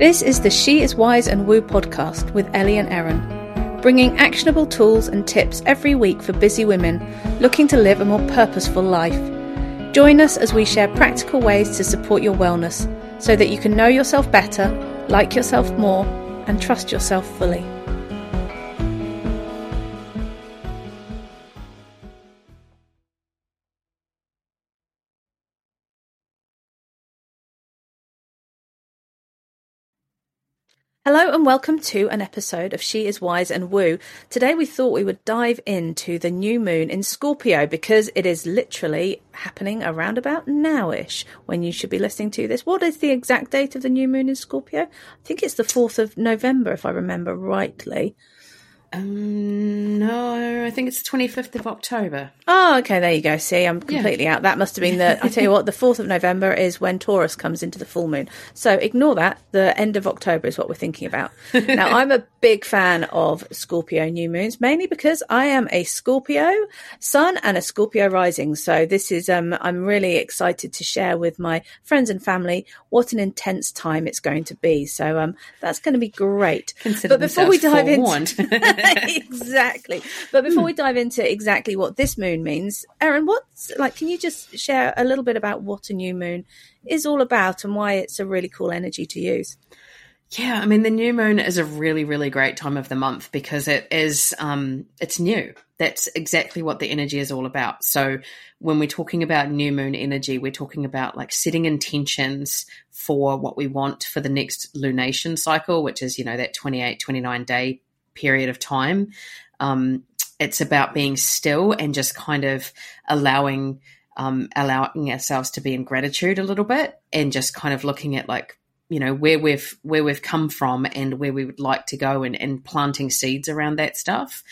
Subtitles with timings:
[0.00, 3.20] This is the She is Wise and Woo podcast with Ellie and Erin,
[3.82, 7.06] bringing actionable tools and tips every week for busy women
[7.38, 9.12] looking to live a more purposeful life.
[9.92, 12.88] Join us as we share practical ways to support your wellness
[13.22, 14.70] so that you can know yourself better,
[15.10, 16.06] like yourself more,
[16.46, 17.62] and trust yourself fully.
[31.06, 33.98] Hello and welcome to an episode of She is Wise and Woo.
[34.28, 38.44] Today we thought we would dive into the new moon in Scorpio because it is
[38.44, 42.66] literally happening around about nowish when you should be listening to this.
[42.66, 44.82] What is the exact date of the new moon in Scorpio?
[44.82, 44.88] I
[45.24, 48.14] think it's the 4th of November if I remember rightly.
[48.92, 52.32] Um, no, I think it's the 25th of October.
[52.48, 53.36] Oh, okay, there you go.
[53.36, 54.36] See, I'm completely yeah.
[54.36, 54.42] out.
[54.42, 55.24] That must have been the.
[55.24, 58.08] I tell you what, the 4th of November is when Taurus comes into the full
[58.08, 58.28] moon.
[58.54, 59.40] So ignore that.
[59.52, 61.30] The end of October is what we're thinking about.
[61.54, 66.52] now, I'm a big fan of Scorpio new moons, mainly because I am a Scorpio
[66.98, 68.56] sun and a Scorpio rising.
[68.56, 73.12] So this is, um, I'm really excited to share with my friends and family what
[73.12, 74.86] an intense time it's going to be.
[74.86, 76.74] So um, that's going to be great.
[76.80, 78.79] Consider but before we dive into.
[79.08, 80.02] exactly.
[80.32, 83.96] But before we dive into exactly what this moon means, Erin, what's like?
[83.96, 86.44] Can you just share a little bit about what a new moon
[86.86, 89.56] is all about and why it's a really cool energy to use?
[90.32, 93.32] Yeah, I mean the new moon is a really really great time of the month
[93.32, 95.54] because it is um it's new.
[95.78, 97.82] That's exactly what the energy is all about.
[97.82, 98.18] So
[98.60, 103.56] when we're talking about new moon energy, we're talking about like setting intentions for what
[103.56, 107.80] we want for the next lunation cycle, which is, you know, that 28 29 day
[108.14, 109.10] period of time.
[109.58, 110.04] Um,
[110.38, 112.72] it's about being still and just kind of
[113.08, 113.80] allowing
[114.16, 118.16] um, allowing ourselves to be in gratitude a little bit and just kind of looking
[118.16, 118.58] at like
[118.88, 122.22] you know where we've where we've come from and where we would like to go
[122.22, 124.42] and, and planting seeds around that stuff.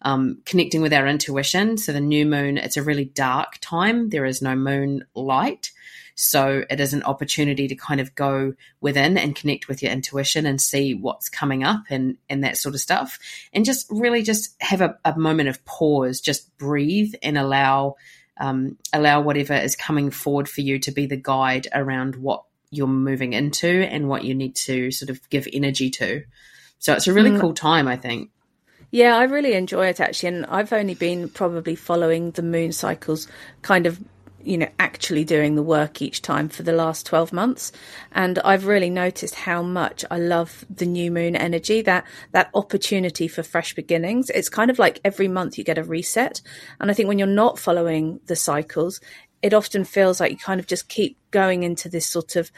[0.00, 1.76] Um, connecting with our intuition.
[1.76, 4.10] So the new moon it's a really dark time.
[4.10, 5.72] There is no moon light
[6.20, 10.46] so it is an opportunity to kind of go within and connect with your intuition
[10.46, 13.20] and see what's coming up and, and that sort of stuff.
[13.52, 17.94] And just really just have a, a moment of pause, just breathe and allow
[18.40, 22.88] um, allow whatever is coming forward for you to be the guide around what you're
[22.88, 26.24] moving into and what you need to sort of give energy to.
[26.80, 27.40] So it's a really mm.
[27.40, 28.30] cool time, I think.
[28.90, 30.30] Yeah, I really enjoy it actually.
[30.30, 33.28] And I've only been probably following the moon cycles
[33.62, 34.00] kind of
[34.42, 37.72] you know, actually doing the work each time for the last 12 months.
[38.12, 43.28] And I've really noticed how much I love the new moon energy, that, that opportunity
[43.28, 44.30] for fresh beginnings.
[44.30, 46.40] It's kind of like every month you get a reset.
[46.80, 49.00] And I think when you're not following the cycles,
[49.42, 52.50] it often feels like you kind of just keep going into this sort of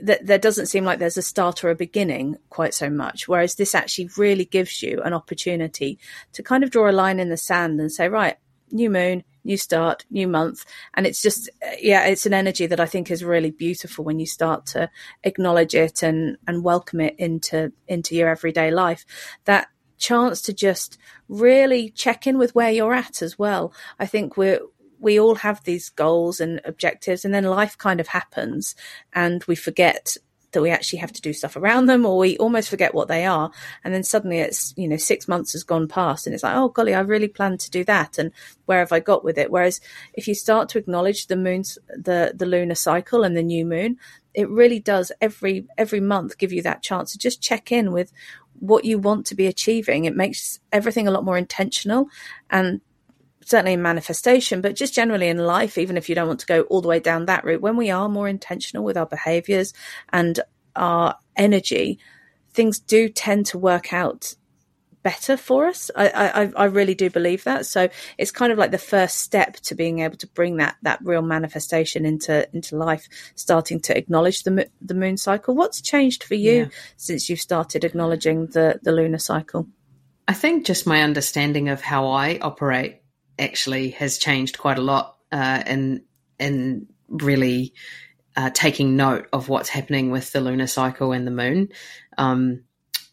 [0.00, 3.56] that there doesn't seem like there's a start or a beginning quite so much whereas
[3.56, 5.98] this actually really gives you an opportunity
[6.32, 8.36] to kind of draw a line in the sand and say right
[8.70, 10.64] new moon new start, new month.
[10.94, 11.50] And it's just,
[11.80, 14.88] yeah, it's an energy that I think is really beautiful when you start to
[15.24, 19.04] acknowledge it and, and welcome it into, into your everyday life.
[19.46, 20.98] That chance to just
[21.28, 23.72] really check in with where you're at as well.
[23.98, 24.60] I think we're,
[25.00, 28.76] we all have these goals and objectives and then life kind of happens
[29.12, 30.16] and we forget
[30.52, 33.24] that we actually have to do stuff around them or we almost forget what they
[33.24, 33.50] are.
[33.84, 36.68] And then suddenly it's you know six months has gone past and it's like oh
[36.68, 38.18] golly i really planned to do that.
[38.18, 38.32] And
[38.66, 39.50] where have i got with it?
[39.50, 39.80] Whereas
[40.14, 43.98] if you start to acknowledge the moon's the the lunar cycle and the new moon
[44.34, 48.12] it really does every every month give you that chance to just check in with
[48.60, 50.04] what you want to be achieving.
[50.04, 52.08] It makes everything a lot more intentional.
[52.50, 52.80] And
[53.48, 56.62] certainly in manifestation, but just generally in life, even if you don't want to go
[56.62, 59.72] all the way down that route, when we are more intentional with our behaviors
[60.12, 60.40] and
[60.76, 61.98] our energy,
[62.52, 64.34] things do tend to work out
[65.02, 65.90] better for us.
[65.96, 67.64] I, I, I really do believe that.
[67.66, 67.88] So
[68.18, 71.22] it's kind of like the first step to being able to bring that that real
[71.22, 75.54] manifestation into into life, starting to acknowledge the the moon cycle.
[75.54, 76.68] What's changed for you yeah.
[76.96, 79.68] since you've started acknowledging the the lunar cycle?
[80.26, 83.00] I think just my understanding of how I operate
[83.38, 86.04] actually has changed quite a lot uh, in
[86.38, 87.74] in really
[88.36, 91.70] uh, taking note of what's happening with the lunar cycle and the moon.
[92.16, 92.64] Um,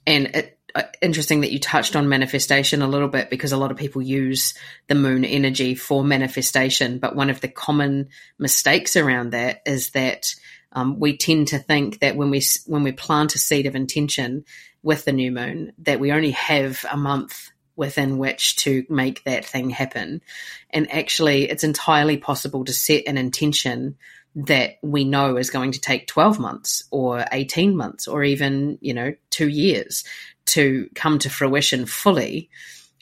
[0.05, 3.71] and it, uh, interesting that you touched on manifestation a little bit because a lot
[3.71, 4.53] of people use
[4.87, 6.99] the moon energy for manifestation.
[6.99, 10.35] But one of the common mistakes around that is that
[10.73, 14.43] um, we tend to think that when we when we plant a seed of intention
[14.83, 19.45] with the new moon, that we only have a month within which to make that
[19.45, 20.21] thing happen.
[20.69, 23.97] And actually, it's entirely possible to set an intention
[24.35, 28.93] that we know is going to take 12 months or 18 months or even, you
[28.93, 30.03] know, two years
[30.45, 32.49] to come to fruition fully.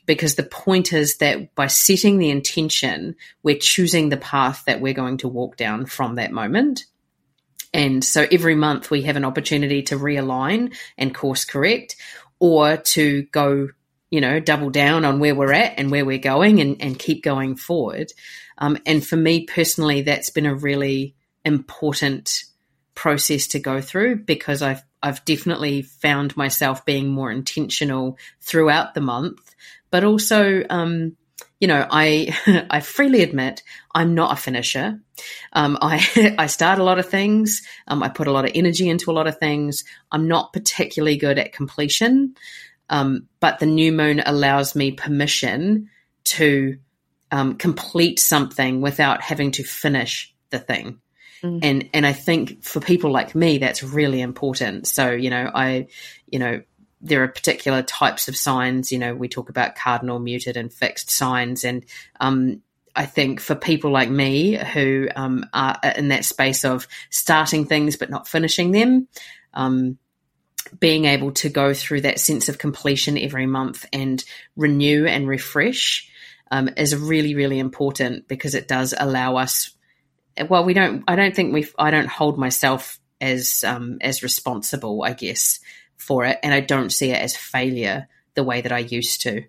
[0.05, 4.93] Because the point is that by setting the intention, we're choosing the path that we're
[4.93, 6.85] going to walk down from that moment.
[7.73, 11.95] And so every month we have an opportunity to realign and course correct
[12.39, 13.69] or to go
[14.13, 17.24] you know, double down on where we're at and where we're going and, and keep
[17.24, 18.13] going forward.
[18.60, 22.44] Um, and for me personally, that's been a really important
[22.94, 29.01] process to go through because I've I've definitely found myself being more intentional throughout the
[29.01, 29.56] month,
[29.89, 31.18] but also um,
[31.59, 32.38] you know, I
[32.69, 33.63] I freely admit
[33.95, 35.00] I'm not a finisher.
[35.54, 37.63] Um, I I start a lot of things.
[37.88, 39.83] Um, I put a lot of energy into a lot of things.
[40.12, 42.36] I'm not particularly good at completion.
[42.94, 45.90] Um, but the new moon allows me permission
[46.25, 46.78] to
[47.31, 51.00] um, complete something without having to finish the thing.
[51.42, 51.60] Mm.
[51.63, 54.86] And and I think for people like me, that's really important.
[54.88, 55.88] So you know, I
[56.28, 56.62] you know
[57.01, 58.92] there are particular types of signs.
[58.92, 61.84] You know, we talk about cardinal, mutable, and fixed signs, and
[62.19, 62.62] um,
[62.95, 67.98] I think for people like me who um, are in that space of starting things
[67.98, 69.07] but not finishing them,
[69.56, 69.98] um,
[70.80, 74.24] being able to go through that sense of completion every month and
[74.56, 76.10] renew and refresh
[76.51, 79.71] um, is really, really important because it does allow us.
[80.50, 81.04] Well, we don't.
[81.07, 81.68] I don't think we.
[81.77, 85.60] I don't hold myself as um, as responsible, I guess,
[85.98, 89.44] for it, and I don't see it as failure the way that I used to.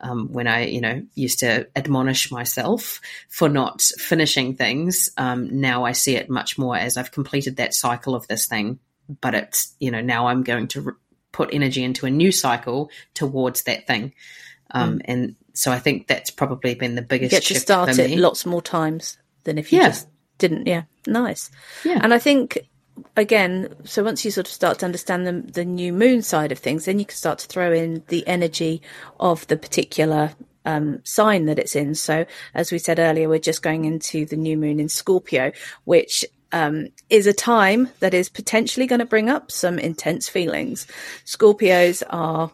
[0.00, 5.10] Um, when I, you know, used to admonish myself for not finishing things.
[5.16, 8.78] Um, now I see it much more as I've completed that cycle of this thing
[9.20, 10.92] but it's you know now I'm going to re-
[11.32, 14.12] put energy into a new cycle towards that thing,
[14.70, 15.02] um, mm.
[15.04, 17.32] and so I think that's probably been the biggest.
[17.32, 19.88] You get to start it lots more times than if you yeah.
[19.88, 20.08] just
[20.38, 20.66] didn't.
[20.66, 21.50] Yeah, nice.
[21.84, 22.58] Yeah, and I think
[23.16, 26.58] again, so once you sort of start to understand the, the new moon side of
[26.58, 28.82] things, then you can start to throw in the energy
[29.20, 30.32] of the particular
[30.64, 31.94] um, sign that it's in.
[31.94, 35.52] So, as we said earlier, we're just going into the new moon in Scorpio,
[35.84, 40.86] which um, is a time that is potentially going to bring up some intense feelings.
[41.24, 42.50] Scorpios are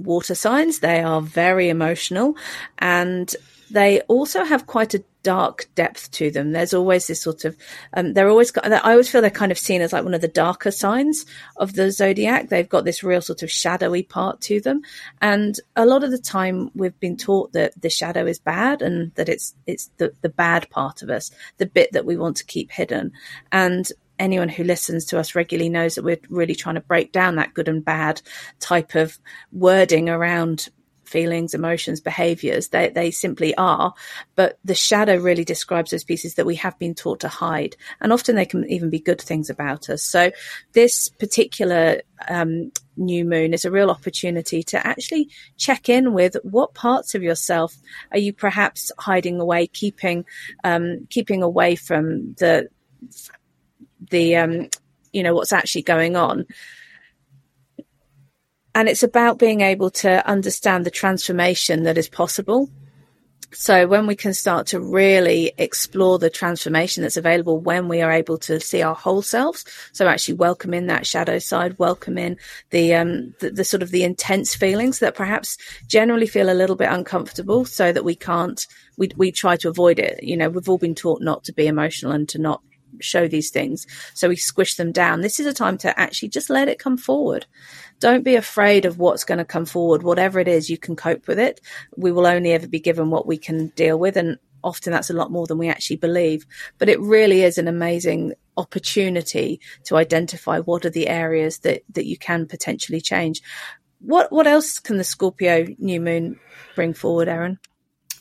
[0.00, 0.80] water signs.
[0.80, 2.36] They are very emotional
[2.78, 3.34] and
[3.70, 6.52] they also have quite a dark depth to them.
[6.52, 7.56] There's always this sort of,
[7.92, 10.20] um, they're always, got, I always feel they're kind of seen as like one of
[10.20, 11.26] the darker signs
[11.56, 12.48] of the zodiac.
[12.48, 14.82] They've got this real sort of shadowy part to them.
[15.20, 19.14] And a lot of the time we've been taught that the shadow is bad and
[19.14, 22.46] that it's, it's the, the bad part of us, the bit that we want to
[22.46, 23.12] keep hidden.
[23.52, 27.36] And anyone who listens to us regularly knows that we're really trying to break down
[27.36, 28.22] that good and bad
[28.60, 29.18] type of
[29.50, 30.68] wording around
[31.10, 32.68] feelings, emotions, behaviors.
[32.68, 33.92] They, they simply are.
[34.36, 37.76] But the shadow really describes those pieces that we have been taught to hide.
[38.00, 40.04] And often they can even be good things about us.
[40.04, 40.30] So
[40.72, 46.74] this particular um, new moon is a real opportunity to actually check in with what
[46.74, 47.74] parts of yourself
[48.12, 50.24] are you perhaps hiding away, keeping,
[50.62, 52.68] um, keeping away from the,
[54.10, 54.68] the, um,
[55.12, 56.46] you know, what's actually going on
[58.74, 62.70] and it's about being able to understand the transformation that is possible.
[63.52, 68.12] So when we can start to really explore the transformation that's available when we are
[68.12, 69.64] able to see our whole selves.
[69.92, 72.36] So actually welcome in that shadow side, welcome in
[72.70, 75.56] the, um, the, the sort of the intense feelings that perhaps
[75.88, 78.64] generally feel a little bit uncomfortable so that we can't,
[78.96, 80.22] we, we try to avoid it.
[80.22, 82.62] You know, we've all been taught not to be emotional and to not
[83.02, 83.86] show these things.
[84.14, 85.20] So we squish them down.
[85.20, 87.46] This is a time to actually just let it come forward
[88.00, 90.02] don't be afraid of what's going to come forward.
[90.02, 91.60] Whatever it is, you can cope with it.
[91.96, 94.16] We will only ever be given what we can deal with.
[94.16, 96.46] And often that's a lot more than we actually believe.
[96.78, 102.06] But it really is an amazing opportunity to identify what are the areas that, that
[102.06, 103.42] you can potentially change.
[104.00, 106.40] What, what else can the Scorpio new moon
[106.74, 107.58] bring forward, Erin?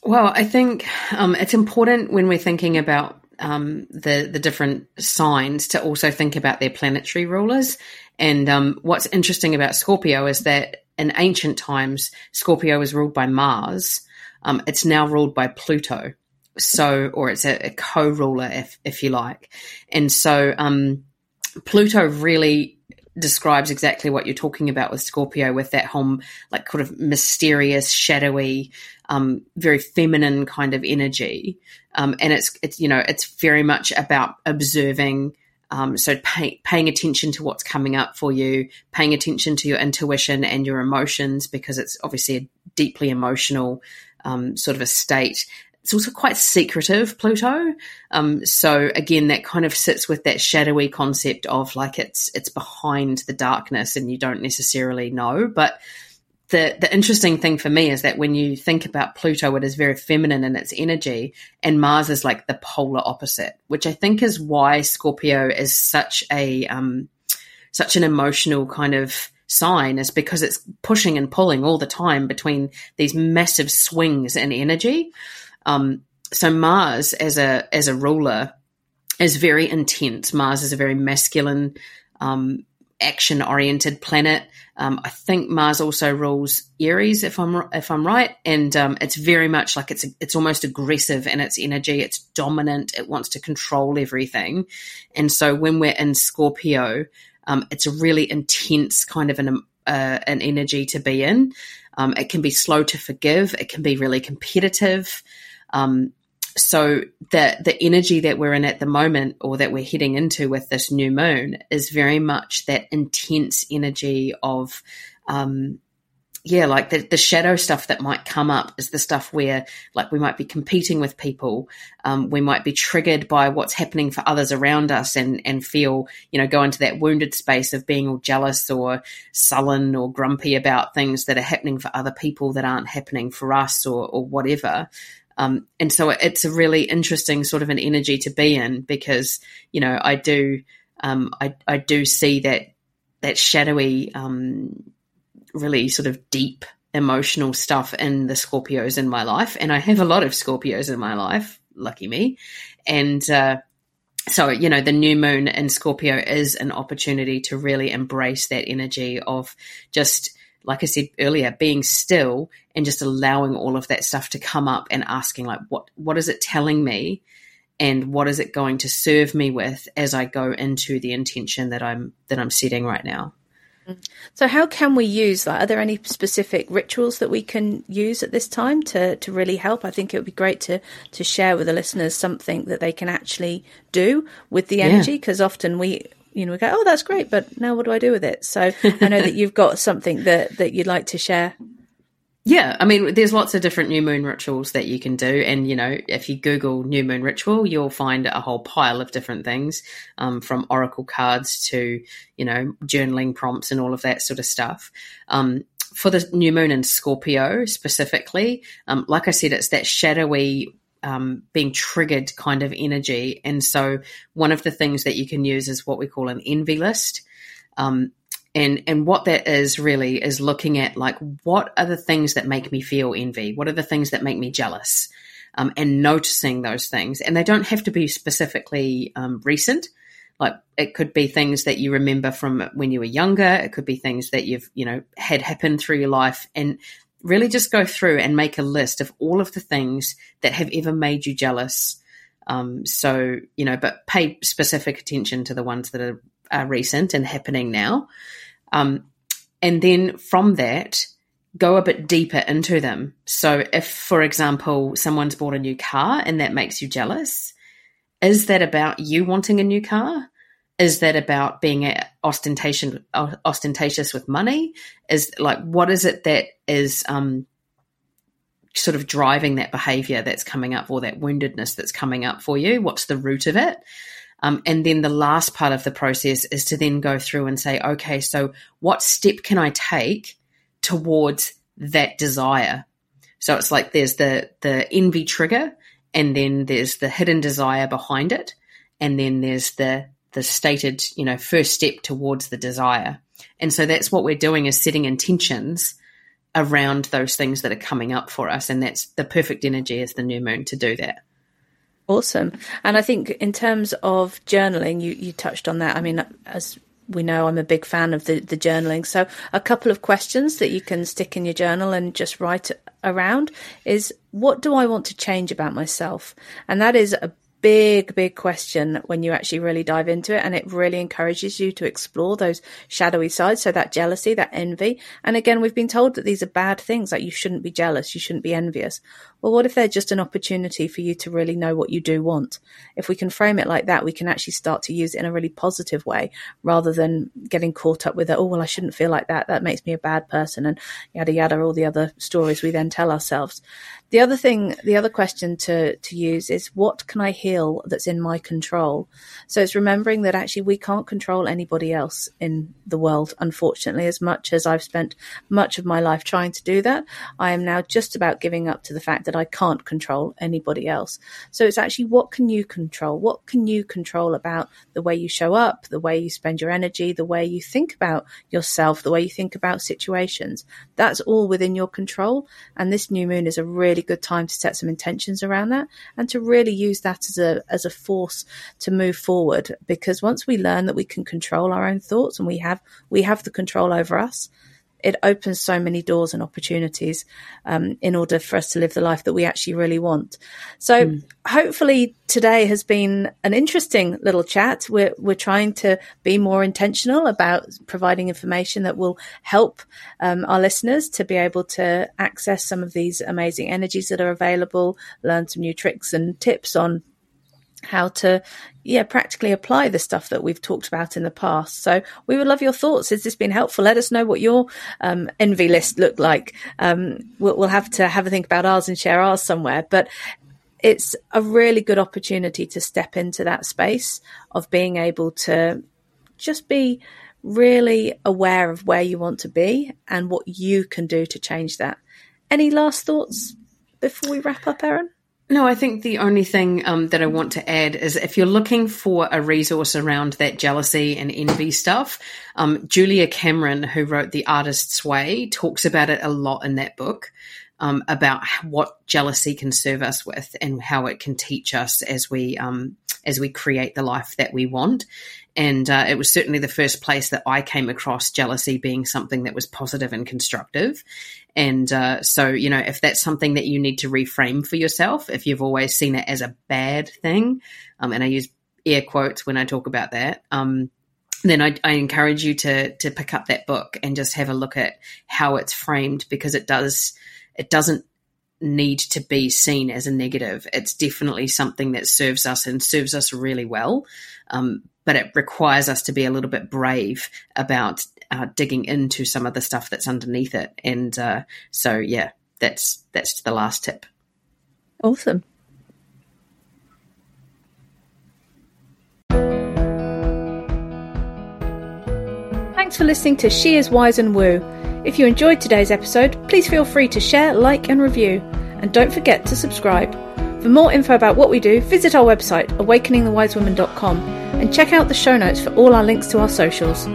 [0.04, 5.70] Well, I think um, it's important when we're thinking about um, the the different signs
[5.70, 7.78] to also think about their planetary rulers
[8.20, 13.26] and um, what's interesting about Scorpio is that in ancient times, Scorpio was ruled by
[13.26, 14.02] Mars.
[14.44, 16.14] Um, it's now ruled by Pluto.
[16.58, 19.50] So, or it's a, a co-ruler, if if you like.
[19.90, 21.06] And so, um,
[21.64, 22.79] Pluto really
[23.20, 26.20] describes exactly what you're talking about with Scorpio, with that whole
[26.52, 28.72] like kind of mysterious, shadowy,
[29.10, 31.58] um, very feminine kind of energy.
[31.96, 35.36] Um, and it's it's you know it's very much about observing
[35.72, 39.78] Um, so pay, paying attention to what's coming up for you, paying attention to your
[39.78, 43.82] intuition and your emotions because it's obviously a deeply emotional
[44.26, 45.46] um, sort of a state.
[45.84, 47.74] It's also quite secretive, Pluto.
[48.12, 52.50] Um, so again, that kind of sits with that shadowy concept of like it's it's
[52.50, 55.80] behind the darkness and you don't necessarily know, but
[56.50, 59.76] the the interesting thing for me is that when you think about Pluto, it is
[59.76, 61.34] very feminine in its energy,
[61.64, 66.24] and Mars is like the polar opposite, which I think is why Scorpio is such
[66.32, 67.08] a um,
[67.72, 72.28] such an emotional kind of sign, is because it's pushing and pulling all the time
[72.28, 75.12] between these massive swings in energy.
[75.66, 78.54] Um, so Mars as a as a ruler
[79.20, 80.34] is very intense.
[80.34, 81.76] Mars is a very masculine
[82.20, 82.66] um,
[83.02, 84.44] action oriented planet.
[84.78, 89.16] Um, I think Mars also rules Aries, if I'm if I'm right, and um, it's
[89.16, 92.02] very much like it's it's almost aggressive in its energy.
[92.02, 92.98] It's dominant.
[92.98, 94.66] It wants to control everything,
[95.16, 97.06] and so when we're in Scorpio,
[97.46, 101.54] um, it's a really intense kind of an uh, an energy to be in.
[101.98, 103.54] Um, it can be slow to forgive.
[103.56, 105.24] It can be really competitive.
[105.72, 106.14] Um,
[106.58, 110.50] so the the energy that we're in at the moment or that we're heading into
[110.50, 114.84] with this new moon is very much that intense energy of
[115.28, 115.80] um
[116.44, 120.12] yeah like the, the shadow stuff that might come up is the stuff where like
[120.12, 121.70] we might be competing with people.
[122.06, 126.08] Um, we might be triggered by what's happening for others around us and and feel
[126.32, 130.56] you know go into that wounded space of being all jealous or sullen or grumpy
[130.56, 134.26] about things that are happening for other people that aren't happening for us or or
[134.26, 134.90] whatever
[135.40, 139.40] um, and so it's a really interesting sort of an energy to be in because,
[139.72, 140.64] you know, I do,
[141.02, 142.74] um, I, I do see that,
[143.22, 144.84] that shadowy, um,
[145.54, 149.56] really sort of deep emotional stuff in the Scorpios in my life.
[149.58, 152.38] And I have a lot of Scorpios in my life, lucky me.
[152.86, 153.58] And, uh,
[154.28, 158.68] so, you know, the new moon in Scorpio is an opportunity to really embrace that
[158.68, 159.56] energy of
[159.94, 160.32] just,
[160.64, 164.68] like I said earlier, being still and just allowing all of that stuff to come
[164.68, 167.22] up and asking like what what is it telling me
[167.80, 171.70] and what is it going to serve me with as I go into the intention
[171.70, 173.34] that I'm that I'm setting right now.
[173.88, 174.06] Mm.
[174.34, 175.64] So how can we use that?
[175.64, 179.56] Are there any specific rituals that we can use at this time to, to really
[179.56, 179.84] help?
[179.84, 180.80] I think it would be great to,
[181.12, 185.40] to share with the listeners something that they can actually do with the energy because
[185.40, 185.46] yeah.
[185.46, 186.06] often we
[186.40, 188.46] you know we go oh that's great but now what do I do with it?
[188.46, 191.56] So I know that you've got something that that you'd like to share.
[192.46, 195.70] Yeah, I mean, there's lots of different new moon rituals that you can do, and
[195.70, 199.46] you know, if you Google new moon ritual, you'll find a whole pile of different
[199.46, 199.84] things,
[200.18, 202.02] um, from oracle cards to
[202.38, 204.92] you know journaling prompts and all of that sort of stuff.
[205.28, 210.79] Um, for the new moon in Scorpio specifically, um, like I said, it's that shadowy
[211.04, 213.42] um, being triggered kind of energy.
[213.44, 214.00] And so,
[214.34, 217.22] one of the things that you can use is what we call an envy list.
[217.78, 218.12] Um,
[218.56, 222.48] and and what that is really is looking at like what are the things that
[222.48, 223.54] make me feel envy?
[223.54, 225.10] What are the things that make me jealous?
[225.56, 227.22] Um, and noticing those things.
[227.22, 229.88] And they don't have to be specifically um, recent.
[230.40, 233.44] Like it could be things that you remember from when you were younger.
[233.44, 236.48] It could be things that you've you know had happen through your life.
[236.56, 236.80] And
[237.24, 240.70] really just go through and make a list of all of the things that have
[240.74, 242.02] ever made you jealous
[242.48, 246.22] um, so you know but pay specific attention to the ones that are,
[246.52, 248.08] are recent and happening now
[248.72, 249.06] um,
[249.62, 251.06] and then from that,
[251.58, 253.16] go a bit deeper into them.
[253.26, 257.54] So, if, for example, someone's bought a new car and that makes you jealous,
[258.22, 260.30] is that about you wanting a new car?
[260.80, 261.94] Is that about being
[262.24, 264.74] ostentation, ostentatious with money?
[265.10, 267.46] Is like, what is it that is um,
[268.74, 272.58] sort of driving that behavior that's coming up or that woundedness that's coming up for
[272.58, 272.82] you?
[272.82, 273.78] What's the root of it?
[274.42, 277.60] Um, and then the last part of the process is to then go through and
[277.60, 280.38] say, okay, so what step can I take
[280.82, 282.86] towards that desire?
[283.40, 285.74] So it's like there's the the envy trigger,
[286.14, 288.56] and then there's the hidden desire behind it,
[289.00, 293.20] and then there's the the stated, you know, first step towards the desire.
[293.60, 295.96] And so that's what we're doing is setting intentions
[296.56, 298.70] around those things that are coming up for us.
[298.70, 301.24] And that's the perfect energy is the new moon to do that.
[302.08, 302.54] Awesome.
[302.84, 305.96] And I think in terms of journaling, you, you touched on that.
[305.96, 309.06] I mean, as we know, I'm a big fan of the, the journaling.
[309.06, 312.72] So a couple of questions that you can stick in your journal and just write
[313.04, 313.52] around
[313.86, 316.36] is what do I want to change about myself?
[316.68, 320.44] And that is a big, big question when you actually really dive into it.
[320.44, 323.62] And it really encourages you to explore those shadowy sides.
[323.62, 325.00] So that jealousy, that envy.
[325.24, 328.16] And again, we've been told that these are bad things, like you shouldn't be jealous,
[328.16, 329.02] you shouldn't be envious.
[329.42, 332.22] Well, what if they're just an opportunity for you to really know what you do
[332.22, 332.60] want?
[332.96, 335.26] If we can frame it like that, we can actually start to use it in
[335.26, 336.32] a really positive way
[336.62, 338.38] rather than getting caught up with it.
[338.38, 339.48] Oh, well, I shouldn't feel like that.
[339.48, 340.78] That makes me a bad person and
[341.14, 343.62] yada yada, all the other stories we then tell ourselves.
[344.10, 348.08] The other thing, the other question to, to use is what can I heal that's
[348.08, 349.08] in my control?
[349.48, 354.20] So it's remembering that actually we can't control anybody else in the world, unfortunately, as
[354.20, 355.16] much as I've spent
[355.48, 357.06] much of my life trying to do that.
[357.38, 360.88] I am now just about giving up to the fact that I can't control anybody
[360.88, 361.20] else.
[361.52, 363.20] So it's actually what can you control?
[363.20, 366.72] What can you control about the way you show up, the way you spend your
[366.72, 370.66] energy, the way you think about yourself, the way you think about situations?
[370.96, 372.48] That's all within your control.
[372.76, 375.88] And this new moon is a really good time to set some intentions around that
[376.18, 378.46] and to really use that as a, as a force
[378.80, 379.76] to move forward.
[379.86, 382.82] Because once we learn that we can control our own thoughts and we have,
[383.12, 384.50] we have the control over us,
[385.04, 387.26] it opens so many doors and opportunities
[387.66, 390.38] um, in order for us to live the life that we actually really want.
[390.78, 391.24] So mm.
[391.48, 394.88] hopefully today has been an interesting little chat.
[394.90, 399.82] We're we're trying to be more intentional about providing information that will help
[400.20, 404.32] um, our listeners to be able to access some of these amazing energies that are
[404.32, 407.04] available, learn some new tricks and tips on
[407.82, 408.42] how to
[408.84, 411.82] yeah practically apply the stuff that we've talked about in the past.
[411.84, 413.10] So we would love your thoughts.
[413.10, 413.84] Has this been helpful?
[413.84, 414.68] Let us know what your
[415.02, 416.56] um, envy list looked like.
[416.78, 420.10] Um, we'll, we'll, have to have a think about ours and share ours somewhere but
[420.80, 424.22] it's a really good opportunity to step into that space
[424.52, 425.84] of being able to
[426.38, 427.02] just be
[427.44, 431.78] really aware of where you want to be and what you can do to change
[431.78, 431.98] that.
[432.50, 433.56] Any last thoughts
[434.00, 435.10] before we wrap up erin
[435.50, 438.46] no, I think the only thing um, that I want to add is if you're
[438.46, 442.20] looking for a resource around that jealousy and envy stuff,
[442.56, 446.98] um, Julia Cameron, who wrote The Artist's Way, talks about it a lot in that
[446.98, 447.32] book.
[447.82, 452.30] Um, about what jealousy can serve us with and how it can teach us as
[452.30, 455.06] we um, as we create the life that we want.
[455.56, 459.44] And uh, it was certainly the first place that I came across jealousy being something
[459.44, 461.04] that was positive and constructive.
[461.56, 465.30] And uh, so, you know, if that's something that you need to reframe for yourself,
[465.30, 467.62] if you've always seen it as a bad thing,
[468.00, 468.50] um, and I use
[468.86, 470.90] air quotes when I talk about that, um,
[471.44, 474.54] then I, I, encourage you to to pick up that book and just have a
[474.54, 474.96] look at
[475.28, 477.14] how it's framed because it does
[477.56, 478.06] it doesn't
[478.62, 480.68] need to be seen as a negative.
[480.74, 484.06] It's definitely something that serves us and serves us really well.
[484.50, 489.26] Um, but it requires us to be a little bit brave about uh, digging into
[489.26, 490.80] some of the stuff that's underneath it.
[490.84, 494.06] And uh, so, yeah, that's that's the last tip.
[495.04, 495.44] Awesome.
[502.76, 504.60] Thanks for listening to She Is Wise and Woo.
[505.06, 508.42] If you enjoyed today's episode, please feel free to share, like, and review.
[508.82, 510.12] And don't forget to subscribe.
[510.62, 515.14] For more info about what we do, visit our website, awakeningthewisewoman.com, and check out the
[515.14, 517.08] show notes for all our links to our socials.